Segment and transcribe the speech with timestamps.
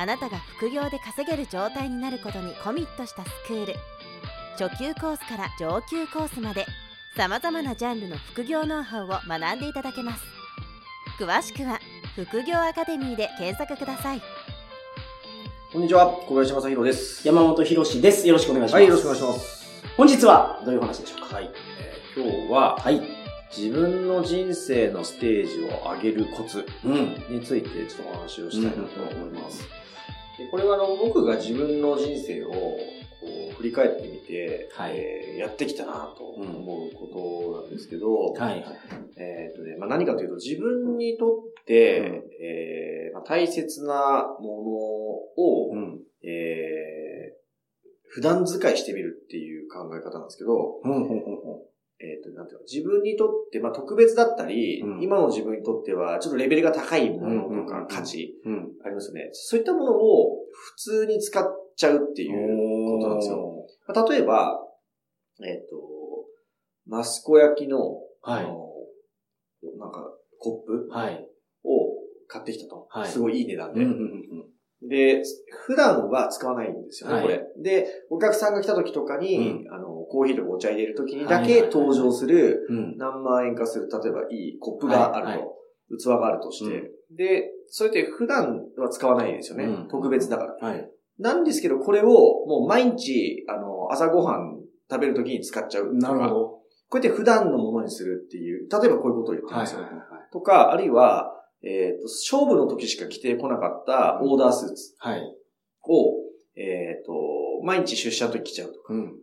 [0.00, 3.74] あなたが副業で稼げる状態になることにコミットしたスクール
[4.56, 6.66] 初級コースから上級コースまで
[7.16, 10.22] さまざまなジャンルの副業ノウハウを学んでいただけます
[11.18, 11.80] 詳しくは
[12.14, 14.22] 副業アカデミーで検索ください
[15.72, 17.28] こんにちは、小林正宏です。
[17.28, 18.26] 山本博史です。
[18.26, 18.80] よろしくお願いします。
[18.80, 19.82] はい、よろしくお願いします。
[19.98, 21.34] 本日はどういう話でしょうか？
[21.34, 21.50] はい。
[21.78, 23.02] えー今日は、はい。
[23.54, 27.22] 自分の人生のステージを上げるコツうん。
[27.28, 29.58] についてちょっとお話をしたいなと思います。
[29.60, 29.66] で
[30.50, 32.78] これはあの僕が自分の人生をこ
[33.52, 38.34] う振り返ってみて、はいえーやってきたなと思うことなんですけど。
[39.16, 46.00] えーとねまあ、何かというと自分にとって、えーまあ、大切なものを、うん。
[46.24, 47.38] えー
[48.10, 51.08] 普段使いしてみるっていう考え方なんですけど、うん。
[52.00, 52.08] うん。
[52.08, 52.14] うん。
[52.14, 58.72] えっ、と、なんていうの、自分にとって、まあ、特別だったり、うん今の自分にとっては、ちょっとレベルが高いものとかうんうんうん価値うん。
[58.84, 59.30] ありますよね。
[59.32, 61.44] そういったものを普通に使っ
[61.76, 62.30] ちゃうっていう
[62.98, 63.66] ことなんですよ。
[63.86, 64.60] まあ例えば、
[65.40, 65.76] えっ、と、
[66.86, 67.78] マスコ焼きの、
[68.22, 68.68] はいあの、
[69.78, 71.28] なんか、コップはい。
[71.64, 71.94] を
[72.26, 72.86] 買ってきたと。
[72.90, 73.82] はいすごいいい値段で。
[73.82, 73.90] うん。
[73.90, 74.46] うん。
[74.82, 75.22] で、
[75.66, 77.42] 普段は使わないんですよね、はいこれ。
[77.58, 82.96] で、お客さんが来た時とかに、うあの、コーヒーとかお茶入れる時にだけはいはいはい登場する、うん。
[82.96, 85.48] 何万円かする、例えばいいコップがあると、はい
[85.96, 89.64] 器があるとして、で、それって普段は使わないですよね。
[89.64, 90.68] うん特別だから。
[90.68, 90.90] はい。
[91.18, 92.04] なんですけど、これを
[92.46, 94.60] もう毎日、あの、朝ごはん
[94.90, 95.94] 食べる時に使っちゃう。
[95.94, 96.34] なるほど。
[96.34, 96.60] こ
[96.92, 99.62] うやって普段のものにするっていう、例えばこういうことを言ってはい。
[99.62, 99.80] ますよ。
[99.80, 99.90] はい。
[100.32, 105.20] とか、あるいは、えっ、と、勝負の時しか着てこなかったオーダースーツはい。
[105.20, 106.14] を、
[106.56, 107.12] えっ、と、
[107.64, 108.94] 毎日出社の時着ちゃうとか。
[108.94, 109.14] うん。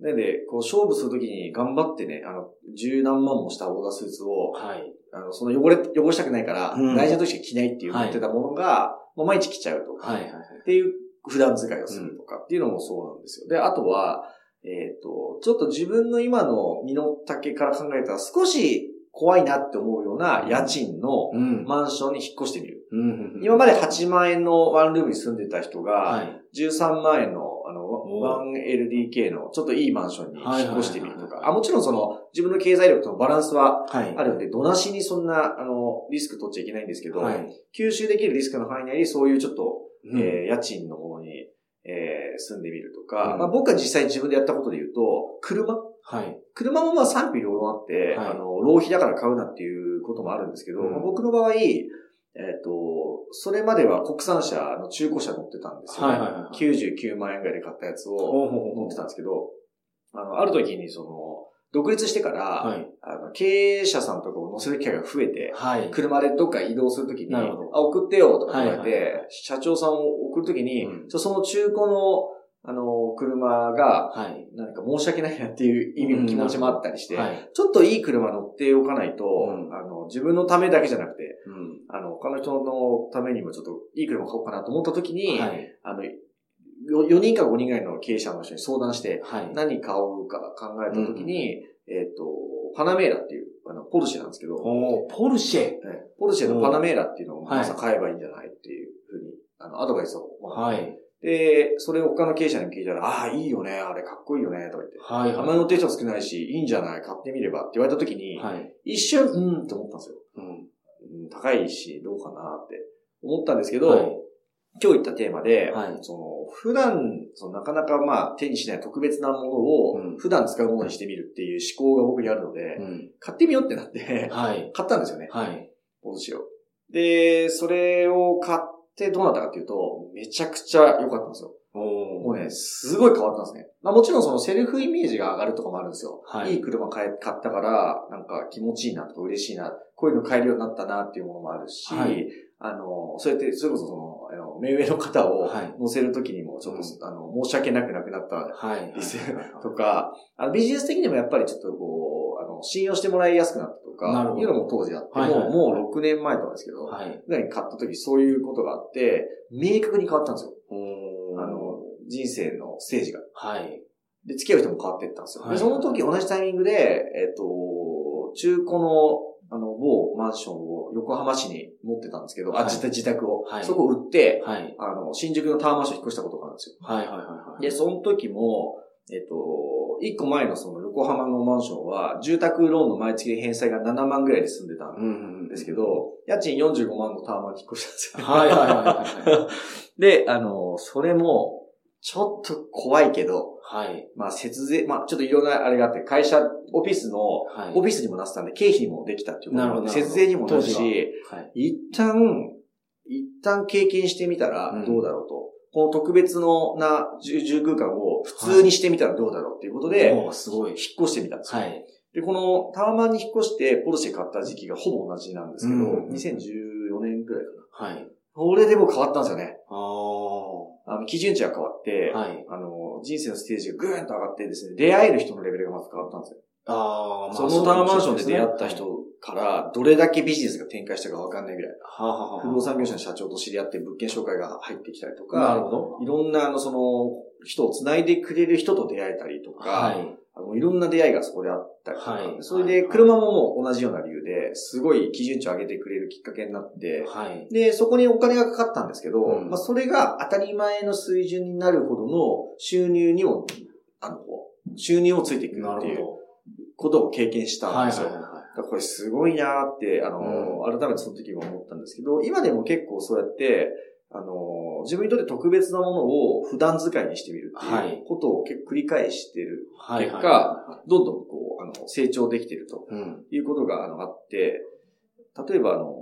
[0.00, 4.92] で、で、こう勝負する時に頑張ってね、あの、十何万もしたオーダースーツを、はい。
[5.12, 10.22] あの、その汚れ、汚したくないから、うん大事な時しか着ないっていうはい言ってたものが、もう毎日着ちゃうとか、はい。
[10.22, 10.30] はい。
[10.30, 10.92] っていう
[11.26, 13.48] 普段使いをするとかっていうのもそうなんですよ。
[13.48, 14.24] で、あとは、
[14.62, 21.64] えっ、と、ちょっと自分の今の身の丈から考えたら少し怖いなって思うような家賃のうん。
[21.66, 22.86] マンションに引っ越してみる。
[22.92, 23.40] うん。
[23.42, 26.40] 今まで8万円のワンルームに住んでた人が、はい。
[26.56, 31.40] 13万円の、あの、お 1LDK のちょっといいマンションに引っ越してみるとか。
[31.44, 34.14] あ、もちろんその自分の経済力とのバランスははい。
[34.16, 37.46] あるので、どなしにそんな、あの、リスク取っちゃいけないんですけど、はい。
[37.76, 41.28] 吸収できるリスクの範囲内にそういうちょっと、うんえー家賃のものに、
[41.84, 46.38] えー住んでみるとか、うんまあ僕は実際自分でやったことで言うと、車はい。
[46.54, 51.88] 車もまあ賛否両論あって、はいあの、浪費だから買うなっていうこともあるんですけど、うんまあ僕の場合、え
[52.58, 52.70] っ、と、
[53.32, 56.12] それまでは国産車の中古車乗ってたんですよね。
[56.12, 59.50] はいはいはいはい99万円ぐらいで買ったやつを乗ってたんですけど、
[60.12, 62.86] あの、ある時にその、独立してから、はい。
[63.00, 65.90] あの経営者さんとかを乗せる機会が増えて、はい。
[65.90, 72.28] 車でどっか移動するときに、あ、送ってよとか言われて、はいはいはい社長さんを送るときに、うんその中古の、
[72.62, 74.48] あの、車が、はい。
[74.54, 77.50] 何か申し訳ないなっていう意味の気持ちもあったりして、はい。
[77.54, 81.80] ちょっといい車乗っておかないと、うんあの、自分のためだけじゃなくて、うん。
[81.88, 85.78] あの、他の人のためにもちょっといい車買おうかなと思ったときに、はい。
[85.82, 89.52] あの、4人か5人ぐらいの経営者の人に相談して、はい。
[89.54, 92.24] 何買おうか考えたときに、えっ、と、
[92.76, 95.60] パナメーラっていう、あの、ポルシェなんですけど、おーポルシェ。
[95.60, 100.28] ええポルシェのパナメーラっていうのをはさ買えばいいんじゃないっていうふうに、あの、アドバイスを。
[100.42, 100.98] はい。
[101.22, 104.98] で、それを他の経営者に聞いたら、ああ、いいよね、あれかっこいいよね、とか言って。
[105.00, 105.32] はい。
[105.32, 108.72] あんまり乗ってる人少ないし、いいんじゃない買ってみればって言われた時に、はい。
[108.84, 110.16] 一瞬、うーんって思ったんですよ。
[110.36, 110.48] うん。
[111.24, 112.76] うん高いし、どうかなって
[113.22, 114.16] 思ったんですけど、はい
[114.80, 116.20] 今日言ったテーマで、はいその、
[116.52, 117.02] 普段、
[117.34, 123.10] そのなかなかまあ手にしない特別なものをうん普段使うものにしてみるっていう思考が僕にあるので、うん。
[123.18, 124.70] 買ってみようってなって、はい。
[124.72, 125.28] 買ったんですよね。
[125.32, 125.72] はい。
[126.04, 126.44] ポルシェを。
[126.92, 128.79] で、それを買って
[129.10, 131.52] どうなったかっていうと、めちゃくちゃ良かったんですよ。
[131.72, 133.68] おもうね、すごい変わったんですね。
[133.82, 136.20] まあもちろんそのセルフイメージが上がるとかもあるんですよ。
[136.26, 142.26] はいいい車買え買ったから、なんか気持ちいいなとか嬉しいな、こういうの買えるようになったなっていうものもあるし、はい
[142.62, 148.92] あの、そうやって、それこそその、あの目上の方をはい乗せるときにも、ちょっと、うあの、申し訳なくなくなったはい。
[148.92, 149.18] です
[149.62, 152.09] とか、あのビジネス的にもやっぱりちょっとこう、
[152.40, 157.22] あの、の、信用してもらいやすくなったとか、いうのも当時あって、はいはいもう、もう6年前とかですけど、はい。
[157.28, 160.52] 買った時そういうことがあって、明確に変わったんですよ。
[161.38, 163.20] あの、人生のステージが。
[163.34, 163.82] はい。
[164.26, 165.44] で、付き合う人も変わっていったんですよ。
[165.44, 169.18] はいで、その時同じタイミングで、えっ、と、中古の、
[169.52, 174.76] あの、某マンションを横浜市に持ってたんですけど、あ、はい自宅自宅を、はいそこを売って、はい。
[174.78, 176.76] あの、新宿のタワーマンション引っ越したことがあるんですよ。
[176.80, 177.62] はいはいはいはい。
[177.62, 178.76] で、その時も、
[179.12, 179.34] えっと、
[180.00, 188.36] 一個前のその横浜のマンションは、住宅ローンの毎月返済が7万ぐらいで済んでたんうんうんうんですけ、ど、家賃45万のタワマンに引っ越したんですよ。
[188.36, 189.48] はいはいはいはいはい。
[190.00, 191.66] で、あの、それも、
[192.00, 194.10] ちょっと怖いけど、はい。
[194.16, 196.40] まあ、節税、まあ、ちょっといろんなあれがあって、会社、
[196.72, 197.72] オフィスの、はい。
[197.74, 201.52] オフィスにもなってたんで、経費にもできたっていうことなるほどなるほど節税にもなるし、はい。
[201.54, 202.50] 一旦、
[203.06, 205.50] 一旦経験してみたらうんどうだろうと。
[205.72, 210.78] この特別のな住住空間を普通にしてみたらどうだろうっていうことで、おーすごい引っ。
[211.04, 211.60] 越してみたんですよ。
[211.60, 211.84] はい。
[212.12, 217.90] で、このタワマンに引っ越してポルシェ買った時期がほぼ同じなんですけど、うん2014年くらいかな。
[217.90, 218.08] はい。
[218.32, 219.58] これでも変わったんですよね。
[219.68, 219.74] あ
[220.88, 220.94] あ。
[220.96, 222.44] あの、基準値が変わって、はい。
[222.48, 226.38] あの、人生のステージがぐーんと上がってですね、出会える人のレベルがまず変わったんですよ。
[226.66, 231.72] ああ、まあそのタワーマンションで出会ったはい人から、どれだけビジネスが展開したかわかんないぐらい。
[231.82, 235.98] はあはあはあ不動産業者の社長と知り合って物件紹介が入ってきたりとか、なるほど。
[236.02, 240.16] いろんな、あの、その、人を繋いでくれる人と出会えたりとか、はい。
[240.32, 247.48] あのいろんな出会いがそこであったりとか、はいそれで車ももう同じような理由で、すごい基準値を上げてくれるきっかけになって、はい。
[247.52, 253.46] で、そこにお金がかかったんですけど、うんまあ、それが当たり前の水準になるほどの収入にも、
[254.00, 254.18] あの、
[254.76, 256.06] 収入をついてくるっていう
[256.76, 258.06] ことを経験したんですよ。
[258.06, 258.29] はいはいはい。
[258.62, 263.70] これすごいなーって、あの、改めてその時も思ったんですけど、今でも結構そうやって、
[264.12, 269.66] あの、自分にとって特別なものを普段使いにしてみるってはいいうことを結構繰り返してる。
[269.98, 273.24] 結果どんどんこう、あの、成長できてるとうん。
[273.30, 274.62] いうことがあのあって、
[275.48, 275.94] 例えばあの、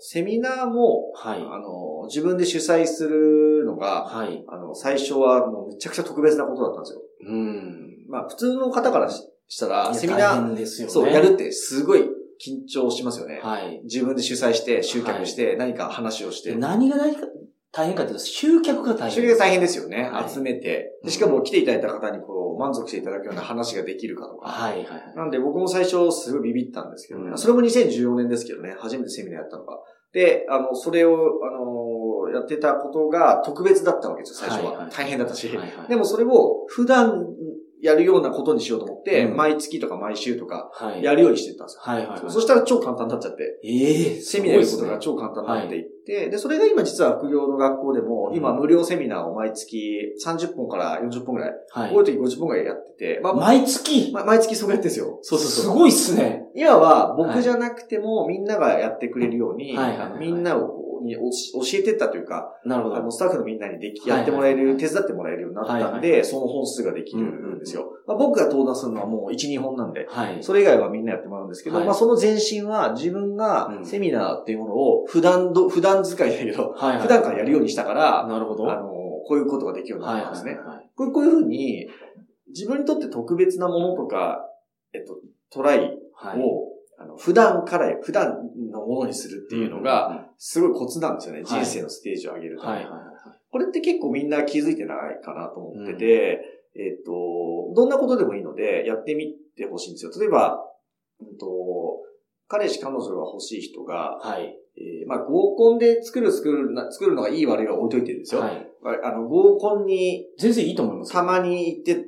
[0.00, 1.40] セミナーも、はい。
[1.40, 4.44] あの、自分で主催するのが、はい。
[4.48, 7.00] あの、最初はもうめちゃくちゃ特別なことだったんですよ。
[7.28, 8.04] うん。
[8.08, 9.08] まあ、普通の方から
[9.48, 10.66] ししたら、セミナー、ね。
[10.66, 13.40] そう、やるってすごい緊張しますよね。
[13.42, 13.80] はい。
[13.84, 16.50] 自分で主催して、集客して、何か話をして。
[16.50, 17.22] で何が大か
[17.72, 19.10] 大変かというと、集客が大変。
[19.10, 20.08] 集客が大変ですよね。
[20.10, 20.92] はい集めて。
[21.04, 24.48] でしかも来ていただいた方にこう、満足していただくような話ができるかとか。
[24.48, 25.14] はいはいはい。
[25.14, 27.30] なんで僕も最初すごいビビったんですけどね。
[27.30, 28.74] うんそれも2014年ですけどね。
[28.78, 29.78] 初めてセミナーやったのが。
[30.12, 34.88] で、あの、それを、あの、やってたことが特別だったわけですよ、最初は。
[34.90, 35.46] 大変だったし。
[35.48, 37.26] はいはいでもそれを普段
[37.82, 41.02] やるようなことにしようと思って、うん毎月とか毎週とかはい。
[41.02, 41.82] やるようにしてったんですよ。
[41.82, 42.30] はいはいはい。
[42.30, 43.60] そしたら超簡単になっちゃって。
[43.64, 51.94] ええセミナーやることが超簡単になっていって、で、それが今実は副業の学校でも、今無料セミナーを毎月30本から40本ぐらい、はい。
[51.94, 54.12] 多い時50本ぐらいやってて、まあ、毎月？
[54.12, 55.18] ま毎月それやってるんですよ。
[55.22, 55.64] そうそうそう。
[55.64, 56.44] すごいっすね。
[56.54, 60.75] 今は僕じゃなくてもみんながやってくれるように、はいみんなを
[61.06, 62.96] に教教えてったというか、なるほど。
[62.96, 67.90] あのスタッフのみんなにでき、はいやってもらえる、手伝ってもらえるようになったんはいで、その本数ができるんですよ。
[68.06, 70.42] まあ、僕が登壇するのはもう1、2本なんで、はい。
[70.42, 77.02] それ以外はみんなやってもらうんですけど、はいまあその前身は自分がうんセミナーっていうものを普段ど、普段使いだけど、はいはい。
[77.02, 78.70] 普段からやるようにしたから、なるほど。
[78.70, 78.90] あの、
[79.26, 80.52] こういうことができるようにはいなったんですね。
[80.58, 80.90] はいはい。
[80.94, 81.88] こうこういうふうに、
[82.48, 84.48] 自分にとって特別なものとか、
[84.94, 85.16] えっと、
[85.50, 86.40] トライはい。
[86.40, 91.42] を、あの普段から、普段のものにするっていうのが、すごいコツなんですよね。
[91.42, 92.86] はい人生のステージを上げるため。
[93.50, 96.40] これって結構みんな気づいてないかなと思ってて、
[96.74, 100.10] えっと、どんなことでもいいので、やってみてほしいんですよ。
[100.18, 100.62] 例えば、
[101.20, 101.46] うんと、
[102.48, 104.56] 彼氏彼女が欲しい人が、はい。
[104.78, 108.42] えーまあ合コンで作る作るな、作るのがいい悪いは置いといてるんですよ。
[108.42, 108.66] はい。
[109.02, 111.12] あの、合コンに全然いいと思います。
[111.12, 112.04] たまに行って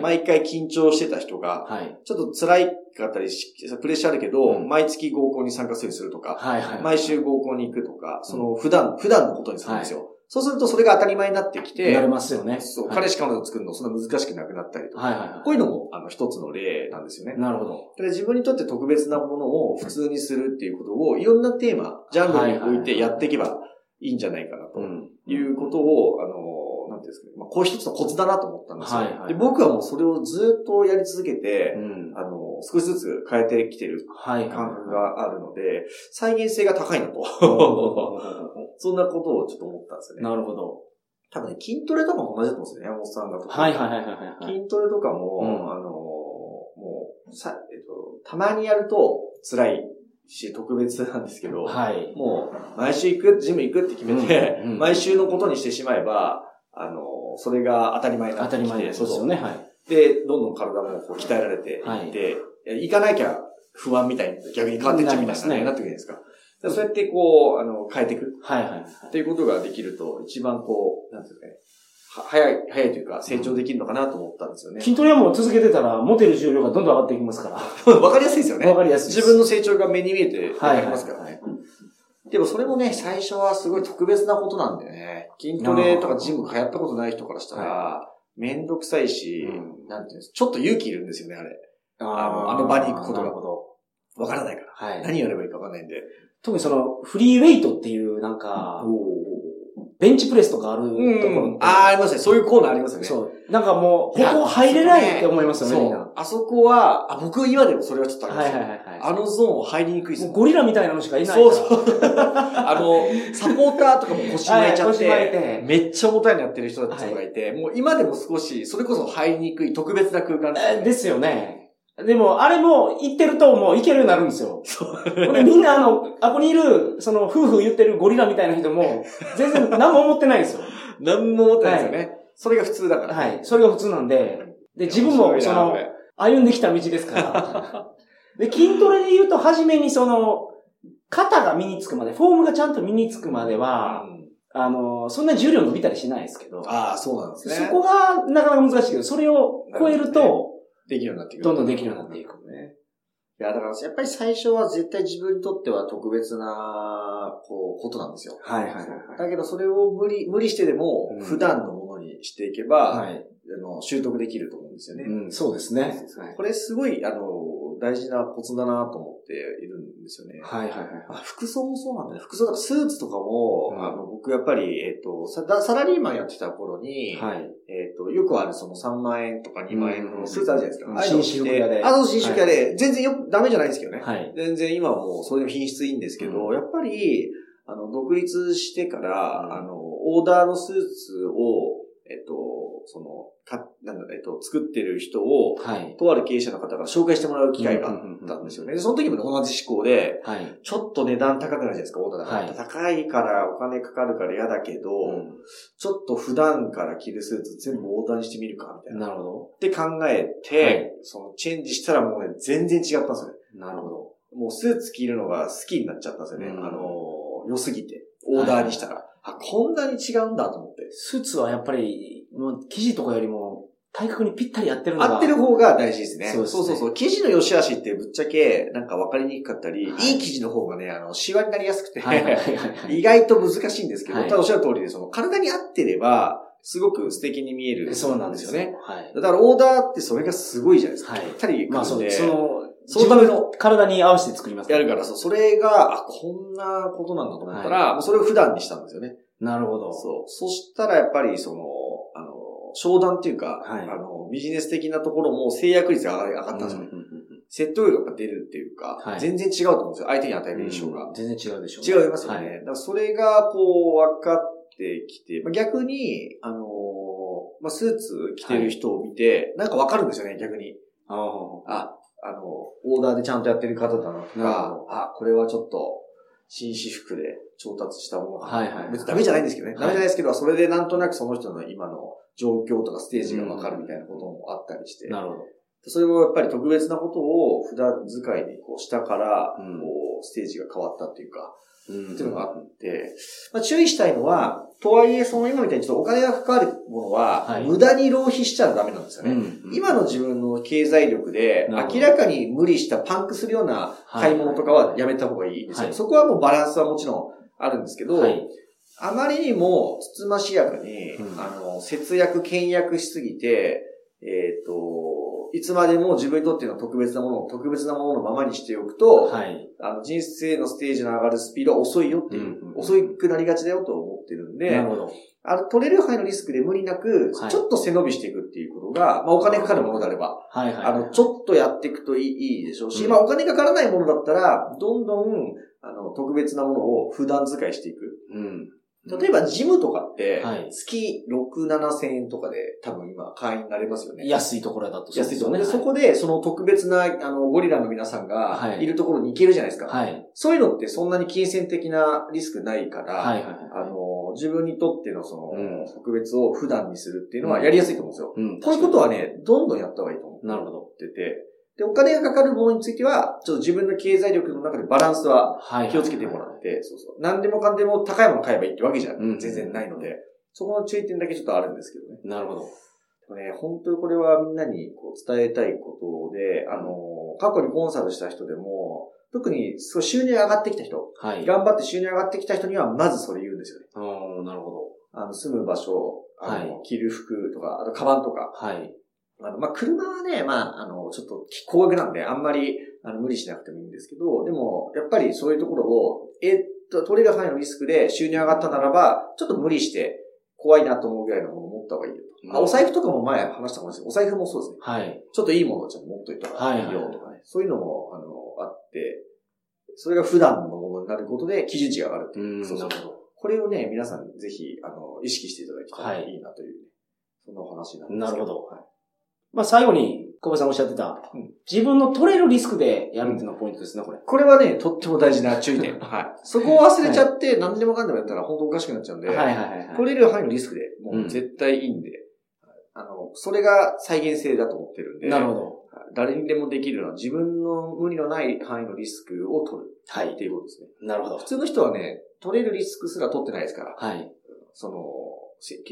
[0.00, 1.98] 毎回緊張してた人が、はい。
[2.04, 6.38] ちょっと辛いかったりし、プレッシャーあるけど、うん毎月合コンに参加するするとか。
[6.82, 10.10] 毎週合コンに行くとか、その普段、普段のことにするんですよ。
[10.32, 12.60] そうするとそれが当たり前になってきてな、りますよね。
[12.60, 17.40] そう、はい彼氏彼女を作るのそんな難しくなくなったりとか、はいはいはこういうのも、あの、一つの例なんですよねい。。
[17.40, 17.94] なるほど。
[17.96, 23.58] で自分にとって特別なものを普通にするっていうことを、いろんなテーマ、ジャンルに置いてやっていけば
[23.98, 25.10] いいんじゃないかなとん。
[25.26, 26.34] いうことを、あの、
[27.00, 28.98] なんていうんですかね、まあ、こう一つのコツだなと思ったんですよ。
[28.98, 32.12] はいはいで僕はもうそれをずっとやり続けて、うん。
[32.16, 34.04] あの、少しずつ変えてきてる。
[34.24, 37.22] 感覚があるので、再現性が高いなと。
[38.76, 40.22] そんなことをちょっと思ったんですよね。
[40.22, 40.82] なるほど。
[41.32, 43.38] 多分ね、筋トレとかも同じだと思うんですよね、山本さんが。
[43.38, 44.54] はいはいはいはいはい。
[44.54, 49.84] 筋トレとかも、うんあの、もう、さ、えっと、たまにやると辛い
[50.26, 52.12] し、特別なんですけど、はい。
[52.16, 56.42] もう、毎週行く、ジム行くって決めて、うんうん毎週のことにしてしまえば、
[56.72, 57.02] あの、
[57.36, 59.36] それが当たり前になってきて、当たり前ですそうそうよね。
[59.36, 59.90] はい。
[59.90, 63.40] で、どんどん体もこう鍛えられていって、はい行かなきゃ
[63.72, 66.20] 不安みたいに逆に変わってっちゃうみたいなねね、なってくるじゃないですか。
[66.68, 68.82] そうやってこう、あの、変えていくはいはいはい。
[69.06, 74.80] っていうことができると、一番こう、なんていうんですかね、は早い、早いというか成長できるのかなと思ったんですよね。
[74.82, 77.56] 筋トレはもう続けてたら、持てる重量がどんどん上がっていきますから。
[77.94, 78.66] わかりやすいですよね。
[78.66, 79.16] わかりやすいです。
[79.16, 81.40] 自分の成長が目に見えてわはいかりますからね。
[82.30, 85.28] でもそれもね、最初はすごい特別なことなんだよね。
[85.40, 91.50] 筋トレとかジム通ったことない人からしたら、めんどくさいし、うんなんていうんですちょっと勇気いるんですよね、あれ。
[91.98, 93.30] あのあの場に行くことが。
[94.16, 94.72] わからないから。
[94.72, 95.02] はい。
[95.02, 95.94] 何やればいいかわかんないんで。
[96.42, 98.84] 特にその、フリーウェイトっていう、なんか、
[99.98, 101.58] ベンチプレスとかあるところうん。
[101.60, 102.18] ああ、ありますね。
[102.18, 103.06] そういうコーナーありますよね。
[103.06, 103.52] そう。
[103.52, 105.94] なんかもう、ここ入れないって思いますよね。
[106.14, 109.00] あそこは、あ僕今でもそれはちょっとありますよはいはいはいはい。
[109.00, 111.36] あのゾーン入りにくいですよもうゴリラみたいなのしかいない。
[111.36, 112.00] そうそう。
[112.04, 120.80] あの、サポーターとかも腰巻いちゃっはいてて、めっちゃ重たいのやってる人たちがいて、もう今でも少し、それこそ入りにくい特別な空間ですよね。
[120.80, 121.60] えですよね。
[122.06, 124.62] でも、あれも、行ってるともう行けるようになるんですよ。
[124.64, 125.34] そう。
[125.34, 129.04] でみんなあの、あこにいる、その、夫婦言ってるゴリラみたいな人も、
[129.36, 130.60] 全然何も思ってないんですよ。
[131.00, 132.18] 何も思ってないですよね。
[132.34, 133.14] それが普通だから。
[133.14, 133.40] はい。
[133.42, 134.38] それが普通なんで、
[134.76, 135.76] で、自分も、その、
[136.22, 137.90] 歩んできた道ですから。
[138.38, 140.48] で、筋トレで言うと、初めにその、
[141.08, 144.04] 肩が身につくまで、フォームがちゃんと身につくまでは、
[144.52, 147.54] あの、そんな重量伸びたりしないですけど、ああ、そうなんですね。
[147.54, 150.50] そこがなかなか難しいけど、それを超えると、
[150.88, 151.42] できるようになっていく。
[151.44, 152.34] どんどんできるようになっていく。
[152.46, 152.74] ね。
[153.40, 158.38] いや、だからやっぱり最初は絶対自分にとっては特別な、こう、ことなんですよ。
[158.42, 158.86] はいはいはい
[159.18, 163.26] だけどそれを無理、無理してでもうん普段のものにしていけば、はい。
[163.56, 165.04] あの習得できると思うんですよね。
[165.04, 166.06] うん、そうですね。
[166.36, 170.40] これすごい、あの、大事なコツだなと思っているんですよね。
[170.42, 170.88] はいはいはい。
[171.08, 172.20] あ服装もそうなんだね。
[172.20, 177.50] 服装だとスーツとかも、うんあの、僕やっぱり、えっ、とサ、サラリーマンやってた頃に、はい。
[177.68, 180.90] えっ、と、よくあるその3万円とか2万円うんのスーツあるじゃないですか。
[180.90, 184.02] うんああいうの着紳士服屋でてあ、そう、紳士服屋で、全然よく、ダメじゃないんですけどね。
[184.02, 184.32] はい。
[184.36, 187.30] 全然今はもうそれでも品質いいんですけど、うんやっぱり、
[187.66, 192.34] あの、独立してから、うんあの、オーダーのスーツを、えっと、
[192.86, 193.06] その、
[193.44, 195.96] か、なんだ、えっと、作ってる人を、はい。
[195.98, 198.74] とある経営者の方から紹介してもらう機会があったんですよね。
[198.74, 200.58] で、その時も同じ思考で、はい。
[200.62, 202.46] ちょっと値段高くなるじゃないですか、オーダーだから。
[202.46, 204.90] はい高いからお金かかるから嫌だけど、
[205.78, 209.08] ちょっと普段から着るスーツ全部オーダーにしてみるか、みたいな。
[209.08, 213.34] なるほって考えて、はいそのチェンジしたらもうね、全然違ったんですよね。
[213.54, 213.66] ど。
[213.66, 214.10] なるほど。
[214.36, 216.46] もうスーツ着るのが好きになっちゃったんですよね。
[216.46, 218.02] うんあの、良すぎて。
[218.26, 219.04] オーダーにしたら。
[219.22, 220.88] あ、こんなに違うんだと思って。
[220.90, 225.16] スーツはやっぱり、もう生地とかよりも、体格にぴったり合ってるのが。
[225.16, 226.30] 合ってる方が大事ですね。
[226.30, 232.02] そうねそうそう生地の良し悪しってぶっちゃけ、なんか分かりにくかったり、はいい、い生地の方がね、あの、シワになりやすくて。
[232.88, 237.94] 意外と難しいんですけど、はいただおっしゃる通りで、その、体に合ってれば、すごく素敵に見える。
[237.94, 238.74] そうなんですよね。。
[238.82, 239.12] はい。
[239.14, 241.12] だからオーダーってそれがすごいじゃないですか。
[241.12, 242.59] はいぴったりまあそう、で、その、
[242.90, 249.14] そのための体に合わせて作りますやるから、そう、それが、あ、こんなことなんだと思ったら、もうそれを普段にしたんですよね。
[249.40, 249.92] なるほど。
[249.92, 250.28] そう。
[250.28, 251.62] そしたらやっぱり、その、
[252.16, 252.34] あの、
[252.74, 256.88] 商談っていうか、はいあの、ビジネス的なところも制約率が上がったんですよね。
[256.92, 257.20] うんうんうん
[257.52, 260.06] 説得力が出るっていうか、はい全然違うと思うんですよ。
[260.06, 261.08] 相手に与える印象が。
[261.08, 262.38] うん全然違うでしょう違いますよね。
[262.38, 264.38] はいだからそれが、こう、分かっ
[264.78, 266.60] てきて、まあ、逆に、あのー
[267.60, 270.76] まあ、スーツ着てる人を見て、なんか分かるんですよね、逆に。
[271.08, 276.00] ああの、オーダーでちゃんとやってる方だなとかほ、あ、これはちょっと、
[276.48, 278.56] 紳士服で調達したものかな。
[278.58, 278.92] はいはいはい。
[278.92, 279.74] 別にダメじゃないんですけどね。
[279.74, 279.80] はい。
[279.82, 285.46] ダメじゃないですけど、それでなんとなくその人の今の状況とかステージがわかるみたいなこともあったりして、なるほど。
[285.86, 289.80] それもやっぱり特別なことを普段使いにこうしたから、うん。
[289.80, 289.86] こ
[290.20, 293.14] う、ステージが変わったっていうか、うんっていうのがあって、
[293.52, 297.64] まあ、注意したいのは、とはいえ、その今みたいにちょっとお金がかかるものは、はい。
[297.64, 299.32] 無駄に浪費しちゃダメなんですよね。
[299.32, 299.74] うん。
[299.74, 305.84] 今の自分の経済力で、明らかに無理したパンクするような買い物とかはやめた方がいいですよ。
[305.88, 305.94] はい。
[305.94, 308.48] そこはもうバランスはもちろんあるんですけど、はい。
[309.02, 311.40] あまりにもつつましやかに、うん。
[311.40, 313.82] あの、節約、倹約しすぎて、
[314.22, 315.09] えっ、と、
[315.52, 319.68] いつまでも自分にとっての特別なものを特別なもののままにしておくと、はい。
[319.80, 325.12] あの、人生のステージの上がるスピードは遅いよっていう、うんうん遅くなりがちだよと思ってるんで、なるほど。
[325.42, 330.84] あの、取れる範囲のリスクで無理なく、はいちょっと背伸びしていくっていうことが、まあお金かかるものであれば、はいはい。
[330.84, 338.18] あの、ちょっとやっていくといいいいでしょうし、うんまあお金かからないものだったら、どんどん、あの、特別なものを普段使いしていく。
[338.34, 338.68] うん。
[339.06, 344.26] 例えば、ジムとかってはい、月6、7千円とかで多分今会員になれますよね。
[344.26, 349.88] 安いところだと安いところで、はいそこで、その特別な、あの、ゴリラの皆さんがはいいるところに行けるじゃないですか。
[349.88, 350.28] はい。
[350.34, 353.54] そういうのってそんなに金銭的なリスクないから、はいはいはい。
[353.72, 358.34] あの、自分にとってのその、うん特別を普段にするっていうのはやりやすいと思うんですよ。
[358.36, 360.80] うんこういうことはね、どんどんやった方がいいと思なるほど。
[361.80, 365.58] で、お金がかかるものについては、ちょっと自分の経済力の中でバランスは
[365.90, 367.16] 気をつけてもらって、そうそう。
[367.20, 370.16] 何でもかんでも高いもの買えばいいってわけじゃ全然ないので、
[370.52, 372.20] そこの注意点だけちょっとあるんですけどね。
[372.22, 372.60] なるほど。
[373.34, 383.86] ね、本当にこれはみんなにこう伝えたいことで、あの、過去にコンサルした人でも、特にそう収入上がってきた人、はい、頑張って収入上がってきた人にはまずそれ言うんですよね。
[383.94, 384.80] ああ、なるほど。
[385.12, 388.50] あの、住む場所、あの、はい、着る服とか、あとカバンとか。
[388.52, 388.92] はい。
[389.42, 396.58] あの、まあ、車はね、まあ、あの、ちょっと高額なんで、あんまり、あの、無理しなくてもいいんですけど、でも、やっぱりそういうところを、えっ
[396.90, 400.20] と、トレーダー範囲のリスクで収入上がったならば、ちょっと無理して、
[400.60, 402.56] 怖いなと思うぐらいのものを持った方がいいよと。
[402.56, 404.76] あ、お財布とかも前話したかもしれないお財布もそうですね。
[404.80, 405.24] はい。
[405.32, 407.40] ちょっといいものをちゃんと持っといた方がいいよとかね。
[407.44, 408.24] そういうのも、あの、
[408.60, 409.24] あって、
[409.96, 412.64] それが普段のものになることで基準値が上がるっていう。
[412.64, 412.88] そうそう。
[413.34, 416.88] これをね、皆さんぜひ、あの、意識していただきたらいいなという、ね、
[417.46, 418.64] そんなお話なんですなるほど。
[418.64, 418.80] はい、
[419.52, 424.18] まあ最後に、小林さんおっしゃってた、うん、自分の取れるリスクでやるっていうのがポイントですね、これ。
[424.18, 425.98] これはね、とっても大事な注意点。
[426.00, 426.40] はい。
[426.44, 435.80] そこを忘れちゃって、何でもかんでもやったら本当おかしくなっちゃうんで、はいはいはい、はい、取れる範囲のリスクで、もう絶対いいんで、うん、あの、それが再現性だと思ってるんで、なるほど。
[436.14, 439.90] 誰にでもできるのは自分の無理のない範囲のリスクを取る。
[440.08, 440.32] はい。
[440.32, 440.88] っていうことですね。
[441.02, 441.38] なるほど。
[441.38, 443.94] 普通の人はね、取れるリスクすら取ってないですから。
[443.96, 444.32] はい。
[444.72, 445.04] その、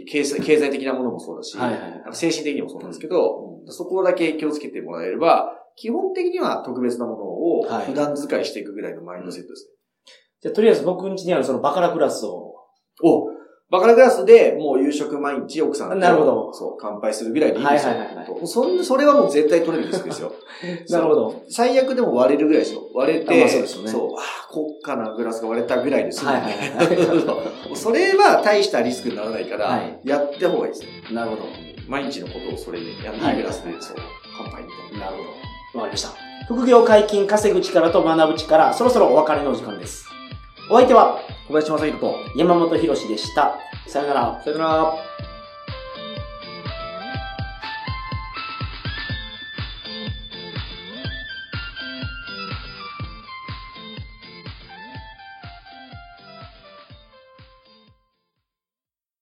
[0.06, 9.72] 経済経済的なものもそうだし、はいはいはい、精神的にもそうなんですけど、うん、そこだけ気をつけてもらえれば、基本的には特別なものを普段使いしていくぐらいのマインドセットですね。
[10.40, 12.54] じゃあ、とりあえず僕ん家にあるそのバカラクラスを。
[13.00, 13.37] お
[13.70, 16.54] バカラグラスでもう夕食毎日奥さんとなるほど。
[16.54, 17.90] そう、乾杯するぐらいでいいんですよ。
[17.90, 20.32] はいはいはい、そんそれはもう絶対取れるリスクですよ。
[20.88, 21.42] なるほど。
[21.50, 22.80] 最悪でも割れるぐらいですよ。
[22.94, 23.90] 割れて、まあ、そうですよね。
[23.90, 27.76] そう、ああ、高価なグラスが割れたぐらいですよ、はいはいはい。
[27.76, 30.88] それは大したリスクにならないから、はい、やって方がいいですよ。
[31.12, 31.42] なるほど。
[31.86, 33.96] 毎日のことをそれでやっていいグラスで、そう、
[34.38, 35.06] 乾杯みたいな。
[35.06, 35.22] なるほ
[35.74, 35.80] ど。
[35.80, 36.08] わかりました。
[36.46, 40.06] 副業解禁、稼ぐ力と学ぶ力、そろそろお別れのお時間です。
[40.70, 43.58] お相手は、小林正宏と山本博史でした。
[43.86, 44.42] さよなら。
[44.44, 45.27] さよなら。